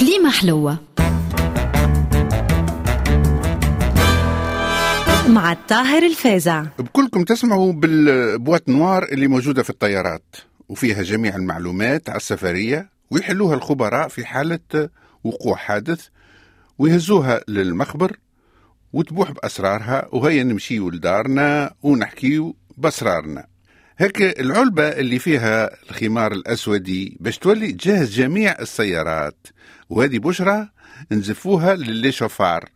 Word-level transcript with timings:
كليمة 0.00 0.30
حلوة. 0.30 0.78
مع 5.28 5.52
الطاهر 5.52 6.02
الفازع. 6.02 6.64
بكلكم 6.78 7.24
تسمعوا 7.24 7.72
بالبوات 7.72 8.68
نوار 8.68 9.04
اللي 9.04 9.26
موجودة 9.28 9.62
في 9.62 9.70
الطيارات 9.70 10.36
وفيها 10.68 11.02
جميع 11.02 11.36
المعلومات 11.36 12.08
على 12.08 12.16
السفرية 12.16 12.90
ويحلوها 13.10 13.54
الخبراء 13.54 14.08
في 14.08 14.26
حالة 14.26 14.88
وقوع 15.24 15.56
حادث 15.56 16.06
ويهزوها 16.78 17.40
للمخبر 17.48 18.16
وتبوح 18.92 19.30
بأسرارها 19.30 20.08
وهيا 20.12 20.42
نمشيو 20.42 20.90
لدارنا 20.90 21.74
ونحكيو 21.82 22.56
بأسرارنا. 22.76 23.46
هيك 24.00 24.40
العلبة 24.40 24.88
اللي 24.88 25.18
فيها 25.18 25.70
الخمار 25.90 26.32
الأسودي 26.32 27.16
باش 27.20 27.38
تولي 27.38 27.72
تجهز 27.72 28.14
جميع 28.14 28.56
السيارات. 28.60 29.46
وهذه 29.90 30.18
بشرى 30.18 30.68
نزفوها 31.12 31.74
للي 31.74 32.12
شوفار. 32.12 32.68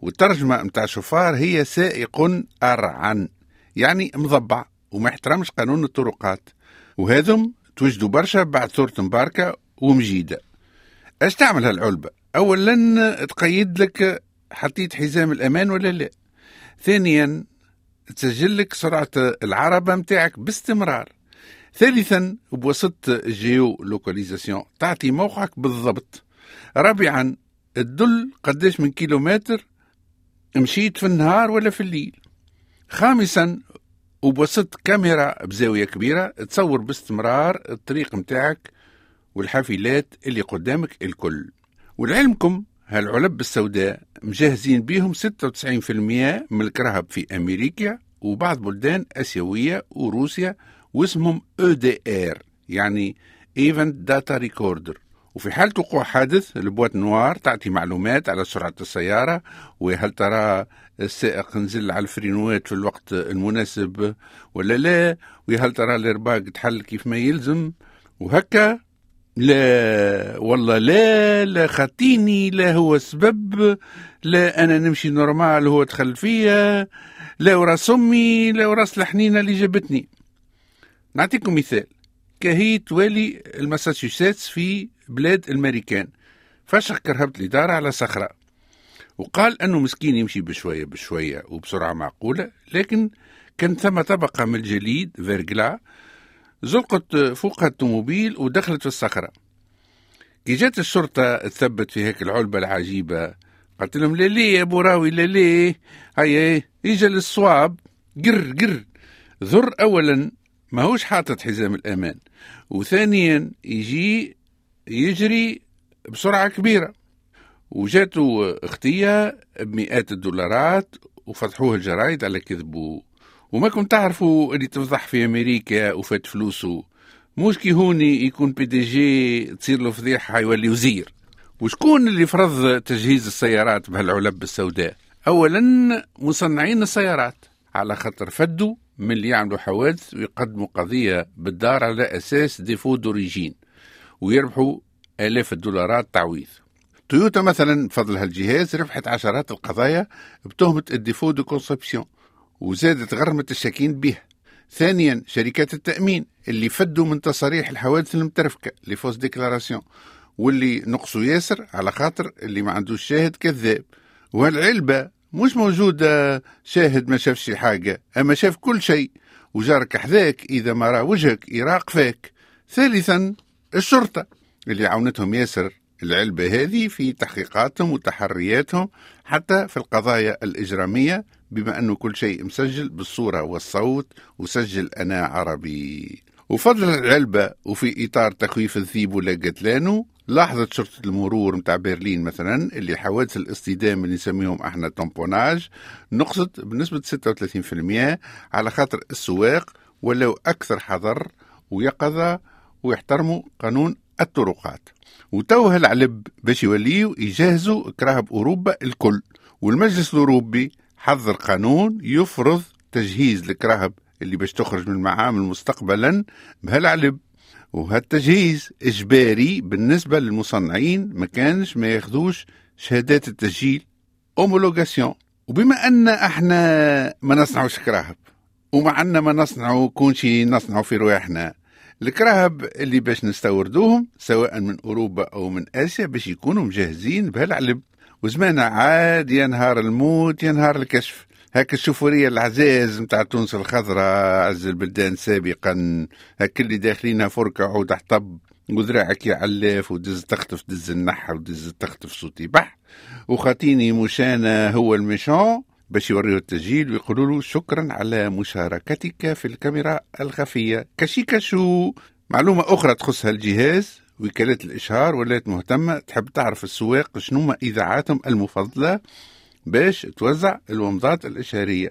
والترجمة 0.00 0.62
متاع 0.62 0.86
شوفار 0.86 1.36
هي 1.36 1.64
سائق 1.64 2.42
أرعن 2.62 3.28
يعني 3.76 4.10
مضبع 4.14 4.64
وما 4.90 5.08
يحترمش 5.08 5.50
قانون 5.50 5.84
الطرقات. 5.84 6.48
وهذم 6.96 7.52
توجدوا 7.76 8.08
برشا 8.08 8.42
بعد 8.42 8.72
صورة 8.72 8.92
مباركة 8.98 9.56
ومجيدة. 9.76 10.40
اش 11.22 11.34
تعمل 11.34 11.64
هالعلبة؟ 11.64 12.10
اولا 12.36 13.24
تقيد 13.24 13.82
لك 13.82 14.22
حطيت 14.52 14.94
حزام 14.94 15.32
الأمان 15.32 15.70
ولا 15.70 15.92
لا؟ 15.92 16.10
ثانيا 16.82 17.44
تسجل 18.16 18.56
لك 18.56 18.74
سرعة 18.74 19.08
العربة 19.16 19.96
متاعك 19.96 20.38
باستمرار. 20.38 21.12
ثالثا 21.74 22.36
بواسطة 22.52 23.14
ال 23.14 23.76
géolocalisation 23.80 24.62
تعطي 24.78 25.10
موقعك 25.10 25.60
بالضبط. 25.60 26.24
رابعا 26.76 27.36
تدل 27.74 28.30
قداش 28.42 28.80
من 28.80 28.90
كيلومتر 28.90 29.66
مشيت 30.56 30.98
في 30.98 31.06
النهار 31.06 31.50
ولا 31.50 31.70
في 31.70 31.80
الليل. 31.80 32.16
خامسا 32.88 33.58
وبواسطة 34.22 34.78
كاميرا 34.84 35.46
بزاوية 35.46 35.84
كبيرة 35.84 36.26
تصور 36.26 36.80
باستمرار 36.80 37.62
الطريق 37.68 38.14
متاعك 38.14 38.70
والحافلات 39.34 40.14
اللي 40.26 40.40
قدامك 40.40 41.02
الكل. 41.02 41.50
ولعلمكم 41.98 42.64
هالعلب 42.90 43.40
السوداء 43.40 44.00
مجهزين 44.22 44.82
بيهم 44.82 45.12
96% 45.14 45.20
من 46.50 46.60
الكراهب 46.60 47.06
في 47.10 47.26
أمريكا 47.36 47.98
وبعض 48.20 48.58
بلدان 48.58 49.04
آسيوية 49.16 49.84
وروسيا 49.90 50.56
واسمهم 50.94 51.42
EDR 51.62 52.38
يعني 52.68 53.16
Event 53.58 54.10
Data 54.10 54.40
Recorder. 54.40 54.94
وفي 55.34 55.50
حالة 55.50 55.72
وقوع 55.78 56.02
حادث 56.02 56.56
البوات 56.56 56.96
نوار 56.96 57.36
تعطي 57.36 57.70
معلومات 57.70 58.28
على 58.28 58.44
سرعة 58.44 58.74
السيارة 58.80 59.42
وهل 59.80 60.10
ترى 60.10 60.66
السائق 61.00 61.56
نزل 61.56 61.90
على 61.90 62.02
الفرينوات 62.02 62.66
في 62.66 62.72
الوقت 62.72 63.12
المناسب 63.12 64.14
ولا 64.54 64.76
لا؟ 64.76 65.16
وهل 65.48 65.72
ترى 65.72 65.96
الارباق 65.96 66.38
تحل 66.38 66.80
كيف 66.82 67.06
ما 67.06 67.16
يلزم؟ 67.16 67.72
وهكا 68.20 68.80
لا 69.38 70.38
والله 70.38 70.78
لا 70.78 71.44
لا 71.44 71.66
خاطيني 71.66 72.50
لا 72.50 72.72
هو 72.72 72.98
سبب 72.98 73.78
لا 74.22 74.64
أنا 74.64 74.78
نمشي 74.78 75.10
نورمال 75.10 75.66
هو 75.66 75.84
دخل 75.84 76.16
فيا 76.16 76.86
لا 77.38 77.56
وراس 77.56 77.90
أمي 77.90 78.52
لا 78.52 78.66
وراس 78.66 78.98
الحنينة 78.98 79.40
اللي 79.40 79.52
جابتني. 79.54 80.08
نعطيكم 81.14 81.54
مثال. 81.54 81.86
كهي 82.40 82.78
توالي 82.78 83.42
المساتشوستس 83.54 84.48
في 84.48 84.88
بلاد 85.08 85.44
الامريكان 85.48 86.08
فشخ 86.66 86.98
كرهبت 86.98 87.38
الإدارة 87.40 87.72
على 87.72 87.92
صخرة. 87.92 88.28
وقال 89.18 89.62
أنه 89.62 89.78
مسكين 89.80 90.16
يمشي 90.16 90.40
بشوية 90.40 90.84
بشوية 90.84 91.42
وبسرعة 91.48 91.92
معقولة 91.92 92.50
لكن 92.74 93.10
كان 93.58 93.76
ثم 93.76 94.00
طبقة 94.00 94.44
من 94.44 94.54
الجليد 94.54 95.10
فيرجلا 95.16 95.78
زلقت 96.62 97.16
فوق 97.16 97.64
الطوموبيل 97.64 98.36
ودخلت 98.38 98.80
في 98.80 98.86
الصخرة. 98.86 99.28
كي 100.44 100.54
جات 100.54 100.78
الشرطة 100.78 101.36
تثبت 101.36 101.90
في 101.90 102.04
هيك 102.04 102.22
العلبة 102.22 102.58
العجيبة 102.58 103.34
قلت 103.80 103.96
لهم 103.96 104.16
لا 104.16 104.28
ليه 104.28 104.58
يا 104.58 104.64
بوراوي 104.64 105.10
لا 105.10 105.26
ليه 105.26 105.80
هيا 106.18 106.62
إجا 106.86 107.08
للصواب 107.08 107.80
قر 108.24 108.52
قر. 108.60 108.84
ذر 109.44 109.74
أولا 109.80 110.30
ما 110.72 110.82
هوش 110.82 111.04
حاطط 111.04 111.40
حزام 111.40 111.74
الأمان 111.74 112.14
وثانيا 112.70 113.50
يجي 113.64 114.36
يجري 114.88 115.60
بسرعة 116.08 116.48
كبيرة. 116.48 116.92
وجاته 117.70 118.56
اختية 118.62 119.40
بمئات 119.60 120.12
الدولارات 120.12 120.94
وفتحوه 121.26 121.74
الجرايد 121.74 122.24
على 122.24 122.40
كذبه 122.40 123.02
وما 123.52 123.68
كنت 123.68 123.90
تعرفوا 123.90 124.54
اللي 124.54 124.66
تفضح 124.66 125.06
في 125.06 125.24
أمريكا 125.24 125.92
وفات 125.92 126.26
فلوسه. 126.26 126.84
مش 127.36 127.58
كي 127.58 127.72
هوني 127.72 128.24
يكون 128.24 128.52
بي 128.52 128.66
دي 128.66 128.80
جي 128.80 129.44
تصير 129.44 129.80
له 129.80 129.90
فضيحة 129.90 130.38
يولي 130.40 130.68
وزير. 130.68 131.12
وشكون 131.60 132.08
اللي 132.08 132.26
فرض 132.26 132.80
تجهيز 132.80 133.26
السيارات 133.26 133.90
بهالعلب 133.90 134.42
السوداء؟ 134.42 134.96
اولا 135.26 136.06
مصنعين 136.18 136.82
السيارات. 136.82 137.44
على 137.74 137.96
خاطر 137.96 138.30
فدوا 138.30 138.74
من 138.98 139.12
اللي 139.12 139.28
يعملوا 139.28 139.58
حوادث 139.58 140.14
ويقدموا 140.14 140.66
قضية 140.74 141.26
بالدار 141.36 141.84
على 141.84 142.02
أساس 142.02 142.60
défaut 142.60 142.96
d'origine. 142.96 143.54
ويربحوا 144.20 144.78
آلاف 145.20 145.52
الدولارات 145.52 146.08
تعويض. 146.12 146.46
تويوتا 147.08 147.40
مثلا 147.42 147.88
بفضل 147.88 148.16
هالجهاز 148.16 148.76
ربحت 148.76 149.08
عشرات 149.08 149.50
القضايا 149.50 150.06
بتهمة 150.44 150.84
ال 150.90 150.96
défaut 150.96 151.30
de 151.30 151.44
conception. 151.44 152.04
وزادت 152.60 153.14
غرمة 153.14 153.44
الشاكين 153.50 154.00
به. 154.00 154.16
ثانيا 154.70 155.22
شركات 155.26 155.74
التأمين 155.74 156.26
اللي 156.48 156.68
فدوا 156.68 157.04
من 157.06 157.20
تصاريح 157.20 157.68
الحوادث 157.68 158.14
المترفكة 158.14 158.70
les 158.86 158.95
fausses 158.95 159.16
déclarations 159.16 159.80
واللي 160.38 160.82
نقصوا 160.86 161.22
ياسر 161.22 161.66
على 161.74 161.92
خاطر 161.92 162.32
اللي 162.42 162.62
ما 162.62 162.72
عندوش 162.72 163.02
شاهد 163.02 163.36
كذاب. 163.36 163.84
والعلبة 164.32 165.08
مش 165.32 165.56
موجودة 165.56 166.42
شاهد 166.64 167.08
ما 167.08 167.16
شافش 167.16 167.50
حاجة. 167.50 168.02
أما 168.16 168.34
شاف 168.34 168.56
كل 168.56 168.82
شيء 168.82 169.10
وجارك 169.54 169.96
حذاك 169.96 170.44
إذا 170.50 170.72
ما 170.72 170.90
راه 170.90 171.02
وجهك 171.02 171.52
يراق 171.52 171.90
فاك 171.90 172.32
ثالثا 172.70 173.34
الشرطة 173.74 174.26
اللي 174.68 174.86
عاونتهم 174.86 175.34
ياسر 175.34 175.72
العلبة 176.02 176.62
هذه 176.62 176.88
في 176.88 177.12
تحقيقاتهم 177.12 177.92
وتحرياتهم 177.92 178.88
حتى 179.24 179.68
في 179.68 179.76
القضايا 179.76 180.36
الإجرامية 180.42 181.24
بما 181.50 181.78
أنه 181.78 181.94
كل 181.96 182.16
شيء 182.16 182.44
مسجل 182.44 182.88
بالصورة 182.88 183.42
والصوت 183.42 184.12
وسجل 184.38 184.90
أنا 184.98 185.24
عربي. 185.26 186.22
وفضل 186.48 186.88
العلبة 186.88 187.50
وفي 187.64 188.04
إطار 188.04 188.32
تخويف 188.32 188.76
الذيب 188.76 189.14
ولا 189.14 189.32
قتلانه 189.32 190.06
لاحظت 190.28 190.72
شرطة 190.72 191.00
المرور 191.04 191.56
متاع 191.56 191.76
برلين 191.76 192.22
مثلا 192.22 192.70
اللي 192.72 192.96
حوادث 192.96 193.36
الاصطدام 193.36 194.04
اللي 194.04 194.14
نسميهم 194.14 194.62
إحنا 194.62 194.88
تامبوناج 194.88 195.68
نقصت 196.12 196.60
بنسبة 196.60 197.02
36% 198.14 198.18
على 198.52 198.70
خاطر 198.70 199.00
السواق 199.10 199.70
ولو 200.02 200.38
أكثر 200.46 200.78
حذر 200.78 201.28
ويقظة 201.70 202.40
ويحترموا 202.82 203.42
قانون 203.60 203.96
الطرقات. 204.20 204.88
وتوه 205.32 205.76
العلب 205.76 206.26
باش 206.44 206.64
يوليو 206.64 207.14
يجهزوا 207.18 207.90
كراهب 207.90 208.32
أوروبا 208.32 208.76
الكل. 208.82 209.22
والمجلس 209.60 210.14
الأوروبي 210.14 210.72
حضر 210.96 211.32
قانون 211.32 211.98
يفرض 212.02 212.62
تجهيز 212.92 213.50
الكراهب 213.50 213.92
اللي 214.22 214.36
باش 214.36 214.52
تخرج 214.52 214.88
من 214.88 214.94
المعامل 214.94 215.40
مستقبلا 215.40 216.24
بهالعلب. 216.62 217.18
وهالتجهيز 217.72 218.70
إجباري 218.82 219.60
بالنسبة 219.60 220.18
للمصنعين 220.18 221.10
ما 221.14 221.26
كانش 221.26 221.76
ما 221.76 221.86
ياخذوش 221.88 222.46
شهادات 222.76 223.28
التسجيل 223.28 223.84
أومولوغاسيون. 224.38 225.14
وبما 225.48 225.86
أن 225.86 226.08
إحنا 226.08 227.14
ما 227.22 227.34
نصنعوش 227.34 227.78
كراهب 227.78 228.16
ومع 228.72 229.00
أن 229.00 229.18
ما 229.18 229.32
نصنعوا 229.32 229.88
كون 229.88 230.14
شي 230.14 230.60
في 230.82 230.96
رواحنا 230.96 231.54
الكراهب 232.02 232.64
اللي 232.64 233.00
باش 233.00 233.24
نستوردوهم 233.24 234.06
سواء 234.18 234.60
من 234.60 234.76
أوروبا 234.84 235.22
أو 235.22 235.50
من 235.50 235.64
آسيا 235.74 236.06
باش 236.06 236.26
يكونوا 236.26 236.64
مجهزين 236.64 237.30
بهالعلب. 237.30 237.80
وزمانها 238.22 238.64
عاد 238.64 239.30
يا 239.30 239.46
نهار 239.46 239.80
الموت 239.80 240.42
يا 240.42 240.52
نهار 240.52 240.76
الكشف. 240.76 241.26
هاك 241.54 241.74
الشوفورية 241.74 242.28
العزاز 242.28 243.00
متاع 243.00 243.22
تونس 243.22 243.54
الخضراء 243.54 244.48
عز 244.48 244.66
البلدان 244.66 245.16
سابقا. 245.16 246.06
هاك 246.40 246.60
اللي 246.60 246.76
داخلينها 246.76 247.28
فركة 247.28 247.64
عود 247.64 247.92
حطب 247.92 248.38
وذراعك 248.70 249.26
يعلف 249.26 249.92
ودز 249.92 250.24
تخطف 250.24 250.64
دز 250.68 250.90
النحة 250.90 251.34
ودز 251.34 251.74
تخطف 251.80 252.12
صوتي 252.12 252.46
بح 252.46 252.78
وخاتيني 253.28 253.92
مشانا 253.92 254.70
هو 254.70 254.94
الميشون. 254.94 255.62
باش 255.90 256.10
يوريه 256.10 256.36
التسجيل 256.36 256.90
ويقولوا 256.90 257.26
له 257.26 257.40
شكرا 257.40 257.88
على 257.90 258.30
مشاركتك 258.30 259.32
في 259.32 259.44
الكاميرا 259.44 260.00
الخفية. 260.20 260.86
كشي 260.98 261.22
كشو. 261.22 261.92
معلومة 262.30 262.64
أخرى 262.66 262.94
تخص 262.94 263.26
هالجهاز 263.26 264.00
وكالة 264.20 264.58
الإشهار 264.64 265.14
ولات 265.14 265.48
مهتمة 265.48 265.98
تحب 265.98 266.28
تعرف 266.28 266.64
السواق 266.64 267.18
شنو 267.18 267.52
إذاعاتهم 267.52 268.20
المفضلة 268.26 269.00
باش 269.66 270.06
توزع 270.16 270.58
الومضات 270.70 271.26
الإشهارية. 271.26 271.90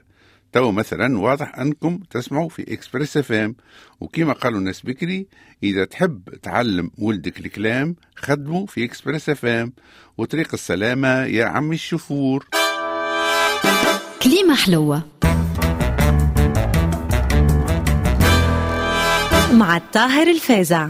تو 0.51 0.71
مثلا 0.71 1.19
واضح 1.19 1.59
أنكم 1.59 1.99
تسمعوا 2.09 2.49
في 2.49 2.73
Express 2.73 3.31
FM. 3.31 3.55
وكما 3.99 4.33
قالوا 4.33 4.59
الناس 4.59 4.81
بكري 4.81 5.27
إذا 5.63 5.85
تحب 5.85 6.29
تعلم 6.41 6.91
ولدك 6.97 7.39
الكلام 7.39 7.95
خدمه 8.15 8.65
في 8.65 8.83
Express 8.83 9.45
FM. 9.45 9.73
وطريق 10.17 10.49
السلامة 10.53 11.25
يا 11.25 11.45
عمي 11.45 11.75
الشفور. 11.75 12.45
كليمة 14.23 14.55
حلوة. 14.55 15.01
مع 19.53 19.77
الطاهر 19.77 20.27
الفازع. 20.27 20.87